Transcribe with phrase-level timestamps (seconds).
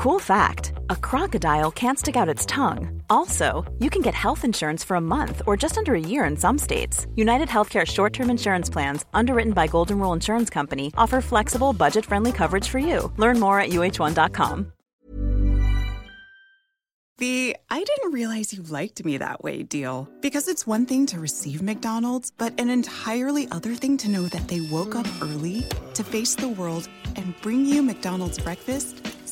[0.00, 3.02] Cool fact a crocodile can't stick out its tongue.
[3.10, 6.38] Also, you can get health insurance for a month or just under a year in
[6.38, 7.06] some states.
[7.16, 12.06] United Healthcare short term insurance plans, underwritten by Golden Rule Insurance Company, offer flexible, budget
[12.06, 13.12] friendly coverage for you.
[13.18, 14.72] Learn more at uh1.com.
[17.18, 20.08] The I didn't realize you liked me that way deal.
[20.22, 24.48] Because it's one thing to receive McDonald's, but an entirely other thing to know that
[24.48, 29.09] they woke up early to face the world and bring you McDonald's breakfast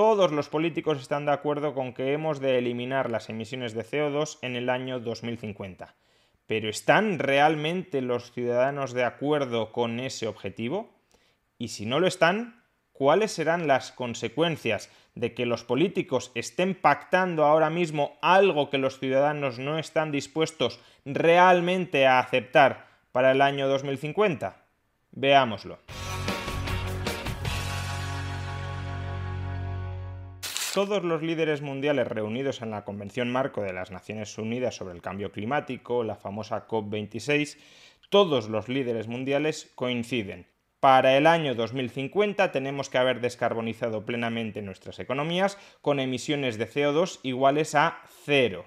[0.00, 4.38] Todos los políticos están de acuerdo con que hemos de eliminar las emisiones de CO2
[4.40, 5.94] en el año 2050.
[6.46, 10.88] Pero ¿están realmente los ciudadanos de acuerdo con ese objetivo?
[11.58, 17.44] Y si no lo están, ¿cuáles serán las consecuencias de que los políticos estén pactando
[17.44, 23.68] ahora mismo algo que los ciudadanos no están dispuestos realmente a aceptar para el año
[23.68, 24.64] 2050?
[25.10, 25.78] Veámoslo.
[30.72, 35.02] Todos los líderes mundiales reunidos en la Convención Marco de las Naciones Unidas sobre el
[35.02, 37.58] Cambio Climático, la famosa COP26,
[38.08, 40.46] todos los líderes mundiales coinciden.
[40.78, 47.18] Para el año 2050 tenemos que haber descarbonizado plenamente nuestras economías con emisiones de CO2
[47.24, 48.64] iguales a cero.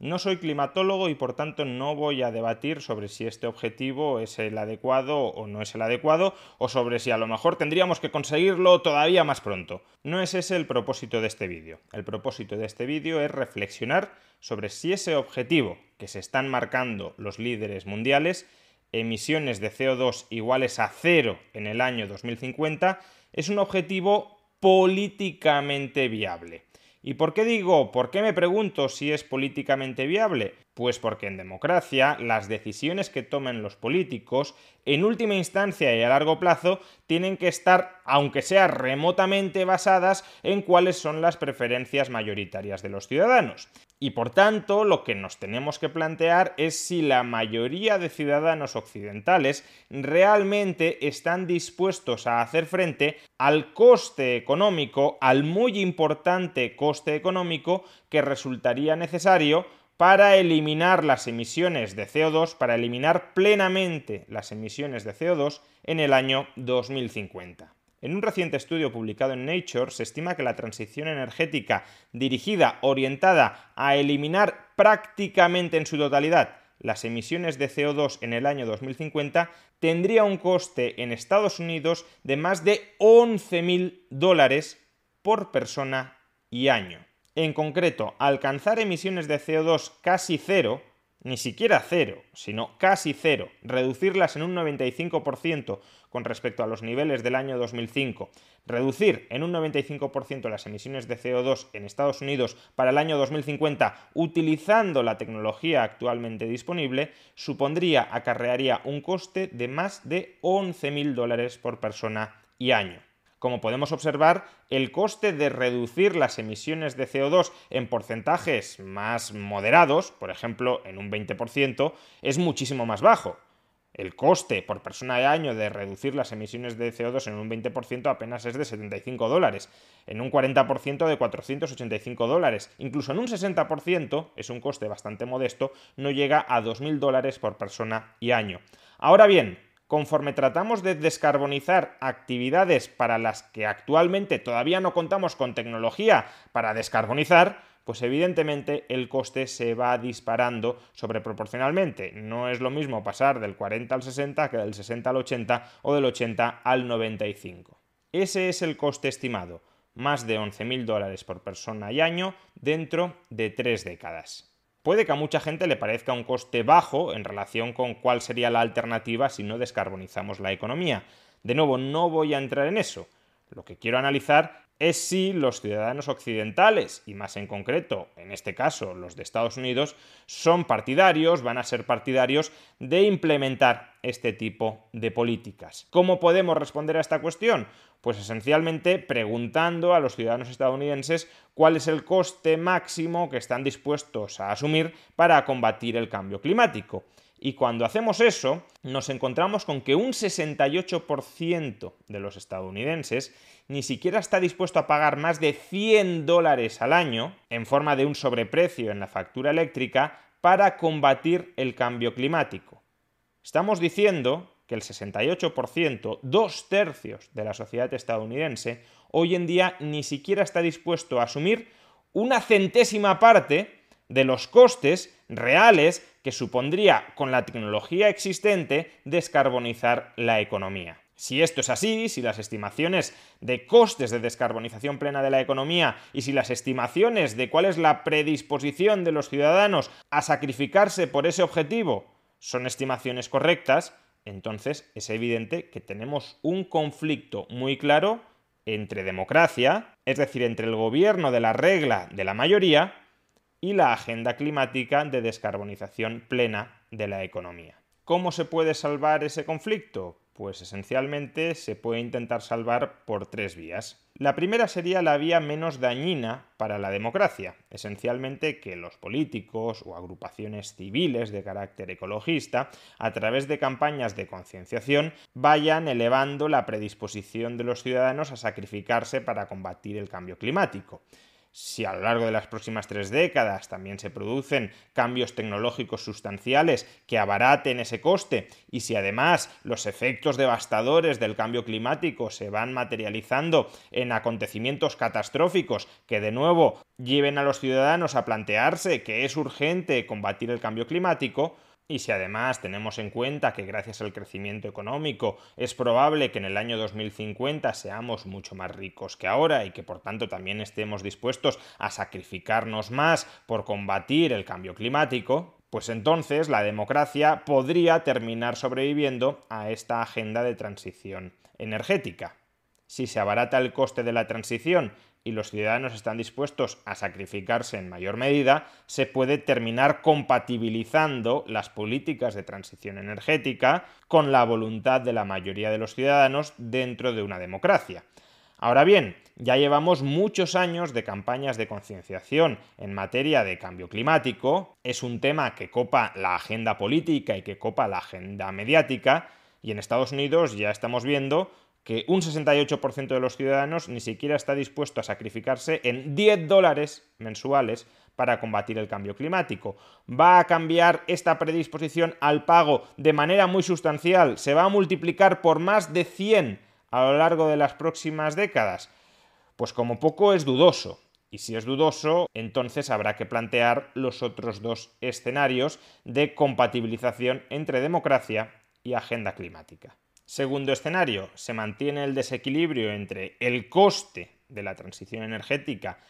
[0.00, 4.38] No soy climatólogo y por tanto no voy a debatir sobre si este objetivo es
[4.38, 8.12] el adecuado o no es el adecuado o sobre si a lo mejor tendríamos que
[8.12, 9.82] conseguirlo todavía más pronto.
[10.04, 11.80] No es ese el propósito de este vídeo.
[11.92, 17.14] El propósito de este vídeo es reflexionar sobre si ese objetivo que se están marcando
[17.16, 18.48] los líderes mundiales,
[18.92, 23.00] emisiones de CO2 iguales a cero en el año 2050,
[23.32, 26.67] es un objetivo políticamente viable.
[27.02, 30.54] ¿Y por qué digo, por qué me pregunto si es políticamente viable?
[30.78, 36.08] Pues porque en democracia las decisiones que tomen los políticos, en última instancia y a
[36.08, 36.78] largo plazo,
[37.08, 43.08] tienen que estar, aunque sea remotamente basadas, en cuáles son las preferencias mayoritarias de los
[43.08, 43.66] ciudadanos.
[43.98, 48.76] Y por tanto, lo que nos tenemos que plantear es si la mayoría de ciudadanos
[48.76, 57.82] occidentales realmente están dispuestos a hacer frente al coste económico, al muy importante coste económico
[58.08, 59.66] que resultaría necesario
[59.98, 66.14] para eliminar las emisiones de CO2, para eliminar plenamente las emisiones de CO2 en el
[66.14, 67.74] año 2050.
[68.00, 73.72] En un reciente estudio publicado en Nature se estima que la transición energética dirigida, orientada
[73.76, 80.24] a eliminar prácticamente en su totalidad las emisiones de CO2 en el año 2050 tendría
[80.24, 84.80] un coste en Estados Unidos de más de 11.000 dólares
[85.22, 86.16] por persona
[86.50, 87.07] y año.
[87.40, 90.82] En concreto, alcanzar emisiones de CO2 casi cero
[91.22, 95.78] ni siquiera cero, sino casi cero, reducirlas en un 95%
[96.10, 98.30] con respecto a los niveles del año 2005,
[98.66, 104.10] reducir en un 95% las emisiones de CO2 en Estados Unidos para el año 2050
[104.14, 111.78] utilizando la tecnología actualmente disponible, supondría, acarrearía un coste de más de 11.000 dólares por
[111.78, 113.07] persona y año.
[113.38, 120.10] Como podemos observar, el coste de reducir las emisiones de CO2 en porcentajes más moderados,
[120.10, 121.92] por ejemplo en un 20%,
[122.22, 123.38] es muchísimo más bajo.
[123.94, 128.08] El coste por persona de año de reducir las emisiones de CO2 en un 20%
[128.08, 129.68] apenas es de 75 dólares,
[130.06, 135.72] en un 40% de 485 dólares, incluso en un 60% es un coste bastante modesto,
[135.96, 138.60] no llega a 2.000 dólares por persona y año.
[138.98, 139.58] Ahora bien,
[139.88, 146.74] conforme tratamos de descarbonizar actividades para las que actualmente todavía no contamos con tecnología para
[146.74, 152.12] descarbonizar, pues evidentemente el coste se va disparando sobreproporcionalmente.
[152.12, 155.94] No es lo mismo pasar del 40 al 60 que del 60 al 80 o
[155.94, 157.80] del 80 al 95.
[158.12, 159.62] Ese es el coste estimado,
[159.94, 164.47] más de 11.000 dólares por persona y año dentro de tres décadas.
[164.82, 168.50] Puede que a mucha gente le parezca un coste bajo en relación con cuál sería
[168.50, 171.04] la alternativa si no descarbonizamos la economía.
[171.42, 173.08] De nuevo, no voy a entrar en eso.
[173.50, 178.54] Lo que quiero analizar es si los ciudadanos occidentales, y más en concreto, en este
[178.54, 179.96] caso los de Estados Unidos,
[180.26, 185.86] son partidarios, van a ser partidarios de implementar este tipo de políticas.
[185.90, 187.66] ¿Cómo podemos responder a esta cuestión?
[188.00, 194.38] Pues esencialmente preguntando a los ciudadanos estadounidenses cuál es el coste máximo que están dispuestos
[194.38, 197.04] a asumir para combatir el cambio climático.
[197.40, 203.34] Y cuando hacemos eso, nos encontramos con que un 68% de los estadounidenses
[203.68, 208.06] ni siquiera está dispuesto a pagar más de 100 dólares al año en forma de
[208.06, 212.82] un sobreprecio en la factura eléctrica para combatir el cambio climático.
[213.42, 220.02] Estamos diciendo que el 68%, dos tercios de la sociedad estadounidense, hoy en día ni
[220.02, 221.68] siquiera está dispuesto a asumir
[222.12, 223.77] una centésima parte
[224.08, 231.00] de los costes reales que supondría con la tecnología existente descarbonizar la economía.
[231.14, 235.96] Si esto es así, si las estimaciones de costes de descarbonización plena de la economía
[236.12, 241.26] y si las estimaciones de cuál es la predisposición de los ciudadanos a sacrificarse por
[241.26, 242.06] ese objetivo
[242.38, 248.22] son estimaciones correctas, entonces es evidente que tenemos un conflicto muy claro
[248.64, 252.94] entre democracia, es decir, entre el gobierno de la regla de la mayoría,
[253.60, 257.80] y la agenda climática de descarbonización plena de la economía.
[258.04, 260.18] ¿Cómo se puede salvar ese conflicto?
[260.32, 264.08] Pues esencialmente se puede intentar salvar por tres vías.
[264.14, 269.96] La primera sería la vía menos dañina para la democracia, esencialmente que los políticos o
[269.96, 277.56] agrupaciones civiles de carácter ecologista, a través de campañas de concienciación, vayan elevando la predisposición
[277.56, 281.02] de los ciudadanos a sacrificarse para combatir el cambio climático
[281.52, 286.86] si a lo largo de las próximas tres décadas también se producen cambios tecnológicos sustanciales
[287.06, 292.72] que abaraten ese coste y si además los efectos devastadores del cambio climático se van
[292.72, 299.36] materializando en acontecimientos catastróficos que de nuevo lleven a los ciudadanos a plantearse que es
[299.36, 301.56] urgente combatir el cambio climático,
[301.90, 306.44] y si además tenemos en cuenta que gracias al crecimiento económico es probable que en
[306.44, 311.02] el año 2050 seamos mucho más ricos que ahora y que por tanto también estemos
[311.02, 318.56] dispuestos a sacrificarnos más por combatir el cambio climático, pues entonces la democracia podría terminar
[318.56, 322.36] sobreviviendo a esta agenda de transición energética.
[322.86, 324.92] Si se abarata el coste de la transición
[325.28, 331.68] y los ciudadanos están dispuestos a sacrificarse en mayor medida, se puede terminar compatibilizando las
[331.68, 337.22] políticas de transición energética con la voluntad de la mayoría de los ciudadanos dentro de
[337.22, 338.04] una democracia.
[338.56, 344.78] Ahora bien, ya llevamos muchos años de campañas de concienciación en materia de cambio climático,
[344.82, 349.28] es un tema que copa la agenda política y que copa la agenda mediática,
[349.60, 351.52] y en Estados Unidos ya estamos viendo
[351.84, 357.10] que un 68% de los ciudadanos ni siquiera está dispuesto a sacrificarse en 10 dólares
[357.18, 359.76] mensuales para combatir el cambio climático.
[360.08, 365.40] Va a cambiar esta predisposición al pago de manera muy sustancial, se va a multiplicar
[365.40, 368.90] por más de 100 a lo largo de las próximas décadas.
[369.56, 371.00] Pues como poco es dudoso.
[371.30, 377.80] Y si es dudoso, entonces habrá que plantear los otros dos escenarios de compatibilización entre
[377.80, 379.96] democracia y agenda climática.
[380.28, 386.00] Segundo escenario, se mantiene el desequilibrio entre el coste de la transición energética.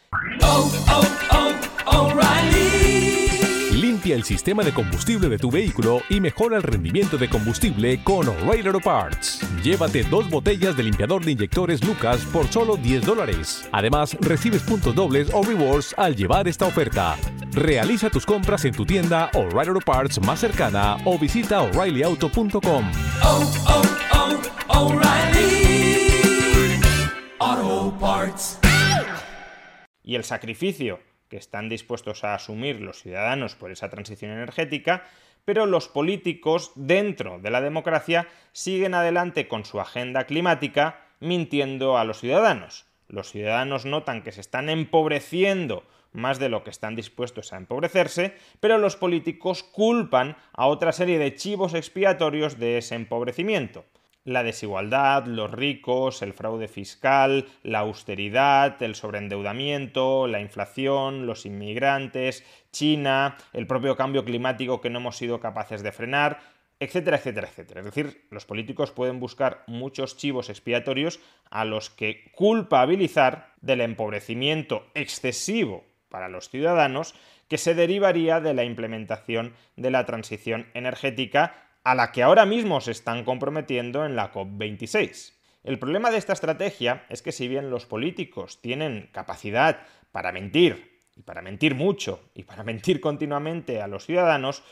[3.70, 8.26] Limpia el sistema de combustible de tu vehículo y mejora el rendimiento de combustible con
[8.26, 9.40] O'Reilly Auto Parts.
[9.62, 13.68] Llévate dos botellas de limpiador de inyectores Lucas por solo 10 dólares.
[13.70, 17.16] Además, recibes puntos dobles o rewards al llevar esta oferta.
[17.52, 24.07] Realiza tus compras en tu tienda O'Reilly Auto Parts más cercana o visita o'ReillyAuto.com.
[30.02, 35.04] Y el sacrificio que están dispuestos a asumir los ciudadanos por esa transición energética,
[35.44, 42.04] pero los políticos dentro de la democracia siguen adelante con su agenda climática mintiendo a
[42.04, 42.86] los ciudadanos.
[43.08, 48.34] Los ciudadanos notan que se están empobreciendo más de lo que están dispuestos a empobrecerse,
[48.60, 53.84] pero los políticos culpan a otra serie de chivos expiatorios de ese empobrecimiento
[54.28, 62.44] la desigualdad, los ricos, el fraude fiscal, la austeridad, el sobreendeudamiento, la inflación, los inmigrantes,
[62.70, 66.40] China, el propio cambio climático que no hemos sido capaces de frenar,
[66.78, 67.80] etcétera, etcétera, etcétera.
[67.80, 71.20] Es decir, los políticos pueden buscar muchos chivos expiatorios
[71.50, 77.14] a los que culpabilizar del empobrecimiento excesivo para los ciudadanos
[77.48, 82.80] que se derivaría de la implementación de la transición energética a la que ahora mismo
[82.80, 85.34] se están comprometiendo en la COP26.
[85.64, 89.80] El problema de esta estrategia es que si bien los políticos tienen capacidad
[90.12, 94.62] para mentir, y para mentir mucho, y para mentir continuamente a los ciudadanos,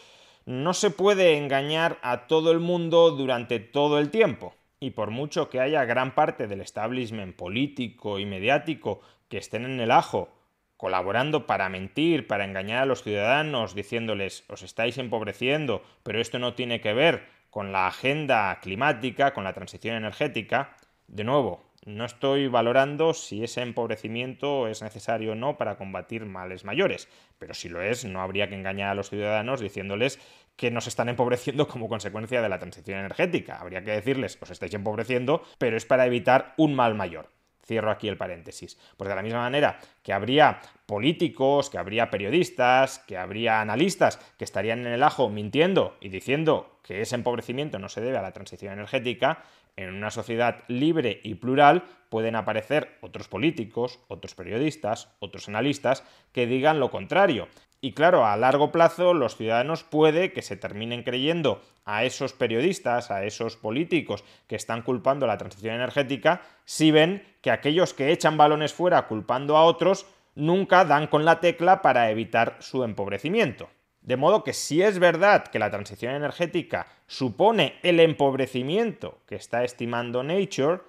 [0.47, 4.55] no se puede engañar a todo el mundo durante todo el tiempo.
[4.79, 9.81] Y por mucho que haya gran parte del establishment político y mediático que estén en
[9.81, 10.36] el ajo
[10.77, 16.55] colaborando para mentir, para engañar a los ciudadanos, diciéndoles os estáis empobreciendo, pero esto no
[16.55, 20.77] tiene que ver con la agenda climática, con la transición energética,
[21.09, 26.65] de nuevo, no estoy valorando si ese empobrecimiento es necesario o no para combatir males
[26.65, 30.19] mayores, pero si lo es, no habría que engañar a los ciudadanos diciéndoles
[30.57, 33.59] que nos están empobreciendo como consecuencia de la transición energética.
[33.61, 37.36] Habría que decirles, os estáis empobreciendo, pero es para evitar un mal mayor.
[37.67, 38.79] Cierro aquí el paréntesis.
[38.97, 44.45] Pues de la misma manera que habría políticos, que habría periodistas, que habría analistas que
[44.45, 48.33] estarían en el ajo mintiendo y diciendo que ese empobrecimiento no se debe a la
[48.33, 49.43] transición energética,
[49.77, 56.47] en una sociedad libre y plural pueden aparecer otros políticos, otros periodistas, otros analistas que
[56.47, 57.49] digan lo contrario.
[57.87, 63.13] Y claro, a largo plazo los ciudadanos puede que se terminen creyendo a esos periodistas,
[63.13, 68.37] a esos políticos que están culpando la transición energética, si ven que aquellos que echan
[68.37, 73.69] balones fuera culpando a otros nunca dan con la tecla para evitar su empobrecimiento.
[74.01, 79.63] De modo que si es verdad que la transición energética supone el empobrecimiento que está
[79.63, 80.81] estimando Nature,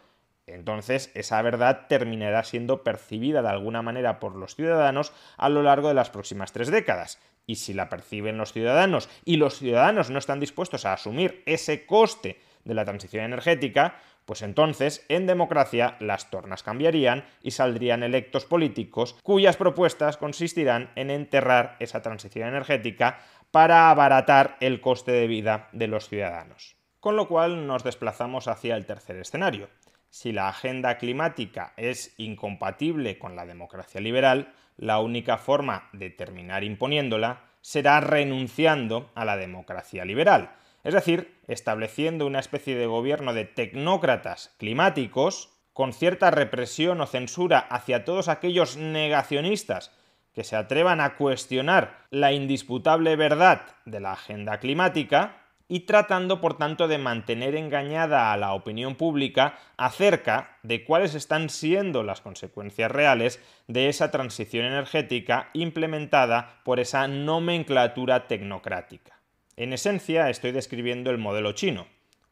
[0.48, 5.90] entonces esa verdad terminará siendo percibida de alguna manera por los ciudadanos a lo largo
[5.90, 7.20] de las próximas tres décadas.
[7.46, 11.86] Y si la perciben los ciudadanos y los ciudadanos no están dispuestos a asumir ese
[11.86, 18.46] coste de la transición energética, pues entonces, en democracia, las tornas cambiarían y saldrían electos
[18.46, 23.20] políticos cuyas propuestas consistirán en enterrar esa transición energética
[23.52, 26.76] para abaratar el coste de vida de los ciudadanos.
[27.00, 29.70] Con lo cual nos desplazamos hacia el tercer escenario.
[30.10, 36.64] Si la agenda climática es incompatible con la democracia liberal, la única forma de terminar
[36.64, 43.46] imponiéndola será renunciando a la democracia liberal, es decir, estableciendo una especie de gobierno de
[43.46, 49.92] tecnócratas climáticos con cierta represión o censura hacia todos aquellos negacionistas
[50.34, 56.58] que se atrevan a cuestionar la indisputable verdad de la agenda climática y tratando por
[56.58, 62.90] tanto de mantener engañada a la opinión pública acerca de cuáles están siendo las consecuencias
[62.90, 69.20] reales de esa transición energética implementada por esa nomenclatura tecnocrática.
[69.58, 71.88] En esencia, estoy describiendo el modelo chino,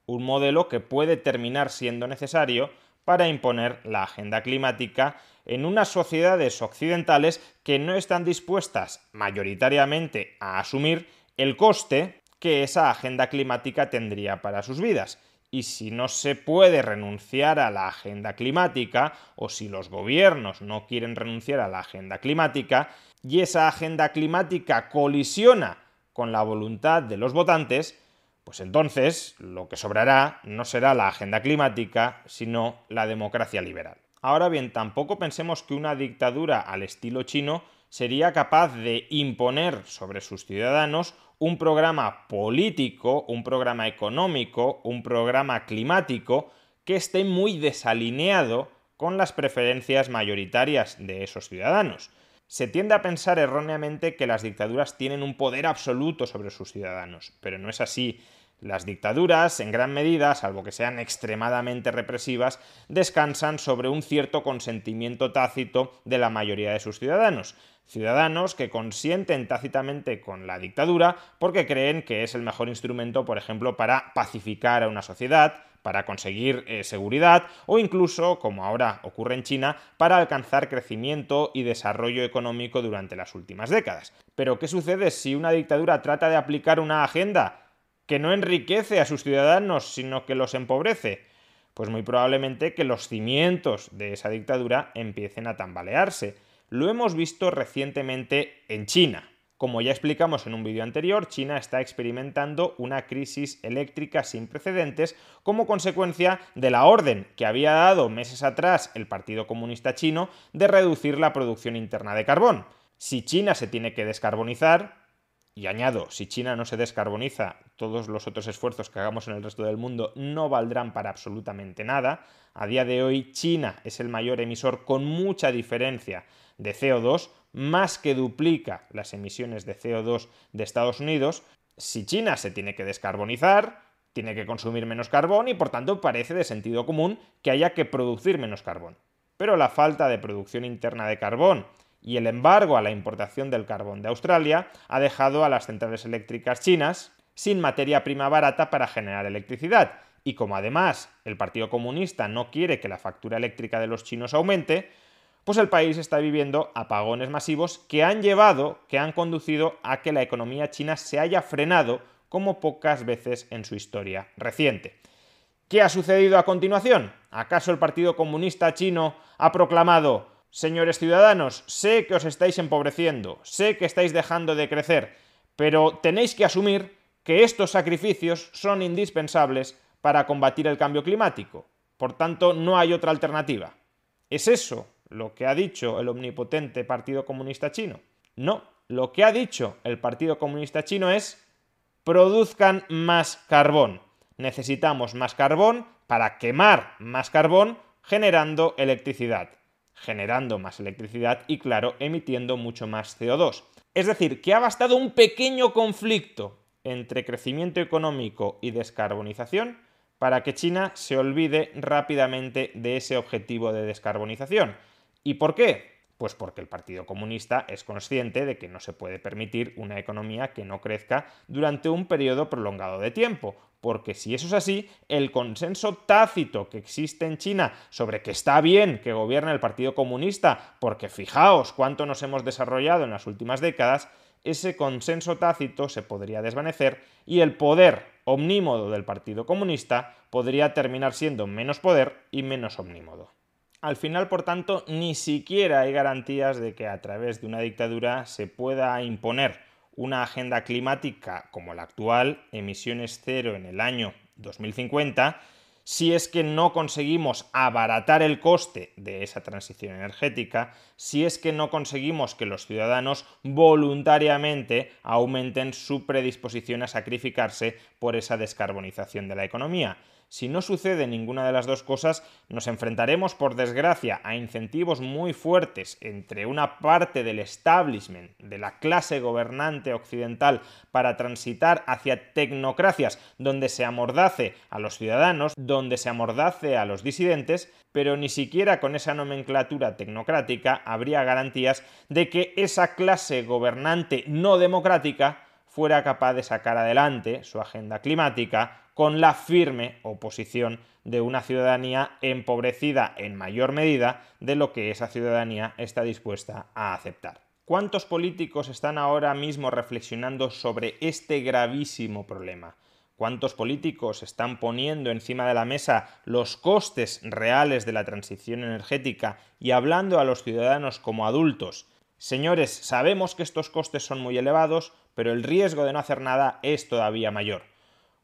[0.06, 2.70] un modelo que puede terminar siendo necesario
[3.04, 10.60] para imponer la agenda climática en unas sociedades occidentales que no están dispuestas mayoritariamente a
[10.60, 15.20] asumir el coste que esa agenda climática tendría para sus vidas.
[15.52, 20.86] Y si no se puede renunciar a la agenda climática, o si los gobiernos no
[20.86, 22.90] quieren renunciar a la agenda climática,
[23.24, 25.78] y esa agenda climática colisiona
[26.14, 27.98] con la voluntad de los votantes,
[28.44, 33.98] pues entonces lo que sobrará no será la agenda climática, sino la democracia liberal.
[34.22, 40.22] Ahora bien, tampoco pensemos que una dictadura al estilo chino sería capaz de imponer sobre
[40.22, 46.52] sus ciudadanos un programa político, un programa económico, un programa climático
[46.86, 52.12] que esté muy desalineado con las preferencias mayoritarias de esos ciudadanos.
[52.48, 57.34] Se tiende a pensar erróneamente que las dictaduras tienen un poder absoluto sobre sus ciudadanos,
[57.42, 58.22] pero no es así.
[58.62, 65.32] Las dictaduras, en gran medida, salvo que sean extremadamente represivas, descansan sobre un cierto consentimiento
[65.34, 67.56] tácito de la mayoría de sus ciudadanos.
[67.86, 73.38] Ciudadanos que consienten tácitamente con la dictadura porque creen que es el mejor instrumento, por
[73.38, 79.36] ejemplo, para pacificar a una sociedad, para conseguir eh, seguridad o incluso, como ahora ocurre
[79.36, 84.12] en China, para alcanzar crecimiento y desarrollo económico durante las últimas décadas.
[84.34, 87.65] Pero ¿qué sucede si una dictadura trata de aplicar una agenda
[88.06, 91.26] que no enriquece a sus ciudadanos, sino que los empobrece?
[91.74, 96.36] Pues muy probablemente que los cimientos de esa dictadura empiecen a tambalearse
[96.70, 99.30] lo hemos visto recientemente en China.
[99.58, 105.16] Como ya explicamos en un vídeo anterior, China está experimentando una crisis eléctrica sin precedentes
[105.44, 110.68] como consecuencia de la orden que había dado meses atrás el Partido Comunista Chino de
[110.68, 112.66] reducir la producción interna de carbón.
[112.98, 115.05] Si China se tiene que descarbonizar,
[115.58, 119.44] y añado, si China no se descarboniza, todos los otros esfuerzos que hagamos en el
[119.44, 122.26] resto del mundo no valdrán para absolutamente nada.
[122.54, 126.26] A día de hoy, China es el mayor emisor con mucha diferencia
[126.58, 131.44] de CO2, más que duplica las emisiones de CO2 de Estados Unidos.
[131.78, 133.82] Si China se tiene que descarbonizar,
[134.12, 137.86] tiene que consumir menos carbón y por tanto parece de sentido común que haya que
[137.86, 138.98] producir menos carbón.
[139.38, 141.66] Pero la falta de producción interna de carbón
[142.06, 146.06] y el embargo a la importación del carbón de Australia ha dejado a las centrales
[146.06, 149.94] eléctricas chinas sin materia prima barata para generar electricidad.
[150.24, 154.36] Y como además el Partido Comunista no quiere que la factura eléctrica de los chinos
[154.36, 154.92] aumente,
[155.46, 160.14] pues el país está viviendo apagones masivos que han llevado, que han conducido a que
[160.14, 165.00] la economía china se haya frenado como pocas veces en su historia reciente.
[165.68, 167.12] ¿Qué ha sucedido a continuación?
[167.32, 173.76] ¿Acaso el Partido Comunista chino ha proclamado Señores ciudadanos, sé que os estáis empobreciendo, sé
[173.76, 175.14] que estáis dejando de crecer,
[175.58, 176.96] pero tenéis que asumir
[177.26, 181.66] que estos sacrificios son indispensables para combatir el cambio climático.
[181.98, 183.74] Por tanto, no hay otra alternativa.
[184.30, 188.00] ¿Es eso lo que ha dicho el omnipotente Partido Comunista Chino?
[188.38, 191.46] No, lo que ha dicho el Partido Comunista Chino es
[192.06, 194.00] produzcan más carbón.
[194.38, 199.50] Necesitamos más carbón para quemar más carbón generando electricidad
[199.96, 203.64] generando más electricidad y, claro, emitiendo mucho más CO2.
[203.94, 209.80] Es decir, que ha bastado un pequeño conflicto entre crecimiento económico y descarbonización
[210.20, 214.76] para que China se olvide rápidamente de ese objetivo de descarbonización.
[215.24, 215.96] ¿Y por qué?
[216.18, 220.54] Pues porque el Partido Comunista es consciente de que no se puede permitir una economía
[220.54, 225.30] que no crezca durante un periodo prolongado de tiempo, porque si eso es así, el
[225.30, 230.74] consenso tácito que existe en China sobre que está bien que gobierne el Partido Comunista,
[230.80, 234.10] porque fijaos cuánto nos hemos desarrollado en las últimas décadas,
[234.44, 241.14] ese consenso tácito se podría desvanecer y el poder omnímodo del Partido Comunista podría terminar
[241.14, 243.30] siendo menos poder y menos omnímodo.
[243.82, 248.26] Al final, por tanto, ni siquiera hay garantías de que a través de una dictadura
[248.26, 249.60] se pueda imponer
[249.96, 255.40] una agenda climática como la actual, emisiones cero en el año 2050,
[255.86, 261.54] si es que no conseguimos abaratar el coste de esa transición energética, si es que
[261.54, 269.36] no conseguimos que los ciudadanos voluntariamente aumenten su predisposición a sacrificarse por esa descarbonización de
[269.36, 269.98] la economía.
[270.28, 275.34] Si no sucede ninguna de las dos cosas, nos enfrentaremos, por desgracia, a incentivos muy
[275.34, 283.20] fuertes entre una parte del establishment, de la clase gobernante occidental, para transitar hacia tecnocracias
[283.38, 288.80] donde se amordace a los ciudadanos, donde se amordace a los disidentes, pero ni siquiera
[288.80, 296.34] con esa nomenclatura tecnocrática habría garantías de que esa clase gobernante no democrática fuera capaz
[296.34, 303.36] de sacar adelante su agenda climática con la firme oposición de una ciudadanía empobrecida en
[303.36, 307.42] mayor medida de lo que esa ciudadanía está dispuesta a aceptar.
[307.66, 312.76] ¿Cuántos políticos están ahora mismo reflexionando sobre este gravísimo problema?
[313.16, 319.40] ¿Cuántos políticos están poniendo encima de la mesa los costes reales de la transición energética
[319.58, 321.88] y hablando a los ciudadanos como adultos?
[322.18, 326.60] Señores, sabemos que estos costes son muy elevados, pero el riesgo de no hacer nada
[326.62, 327.64] es todavía mayor.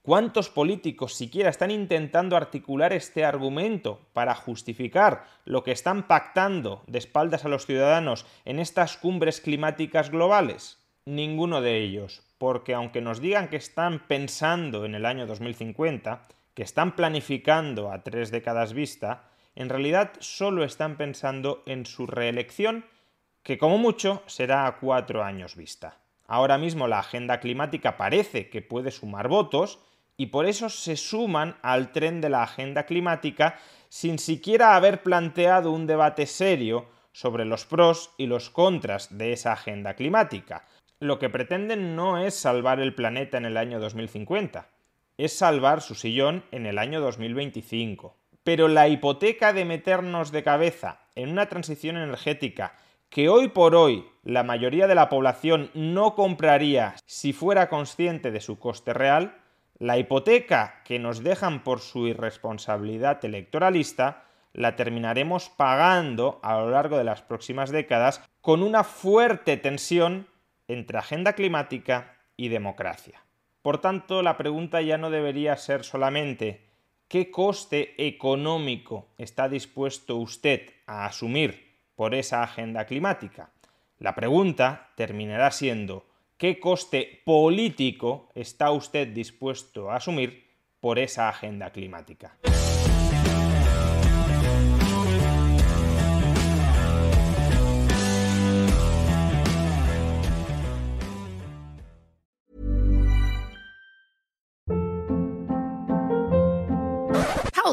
[0.01, 6.97] ¿Cuántos políticos siquiera están intentando articular este argumento para justificar lo que están pactando de
[6.97, 10.79] espaldas a los ciudadanos en estas cumbres climáticas globales?
[11.05, 16.63] Ninguno de ellos, porque aunque nos digan que están pensando en el año 2050, que
[16.63, 22.83] están planificando a tres décadas vista, en realidad solo están pensando en su reelección,
[23.43, 25.99] que como mucho será a cuatro años vista.
[26.25, 29.77] Ahora mismo la agenda climática parece que puede sumar votos,
[30.17, 35.71] y por eso se suman al tren de la agenda climática sin siquiera haber planteado
[35.71, 40.65] un debate serio sobre los pros y los contras de esa agenda climática.
[41.01, 44.69] Lo que pretenden no es salvar el planeta en el año 2050,
[45.17, 48.15] es salvar su sillón en el año 2025.
[48.43, 52.75] Pero la hipoteca de meternos de cabeza en una transición energética
[53.09, 58.39] que hoy por hoy la mayoría de la población no compraría si fuera consciente de
[58.39, 59.37] su coste real,
[59.79, 66.99] la hipoteca que nos dejan por su irresponsabilidad electoralista la terminaremos pagando a lo largo
[66.99, 70.27] de las próximas décadas con una fuerte tensión
[70.73, 73.23] entre agenda climática y democracia.
[73.61, 76.69] Por tanto, la pregunta ya no debería ser solamente
[77.07, 83.51] ¿qué coste económico está dispuesto usted a asumir por esa agenda climática?
[83.99, 86.05] La pregunta terminará siendo
[86.37, 92.35] ¿qué coste político está usted dispuesto a asumir por esa agenda climática?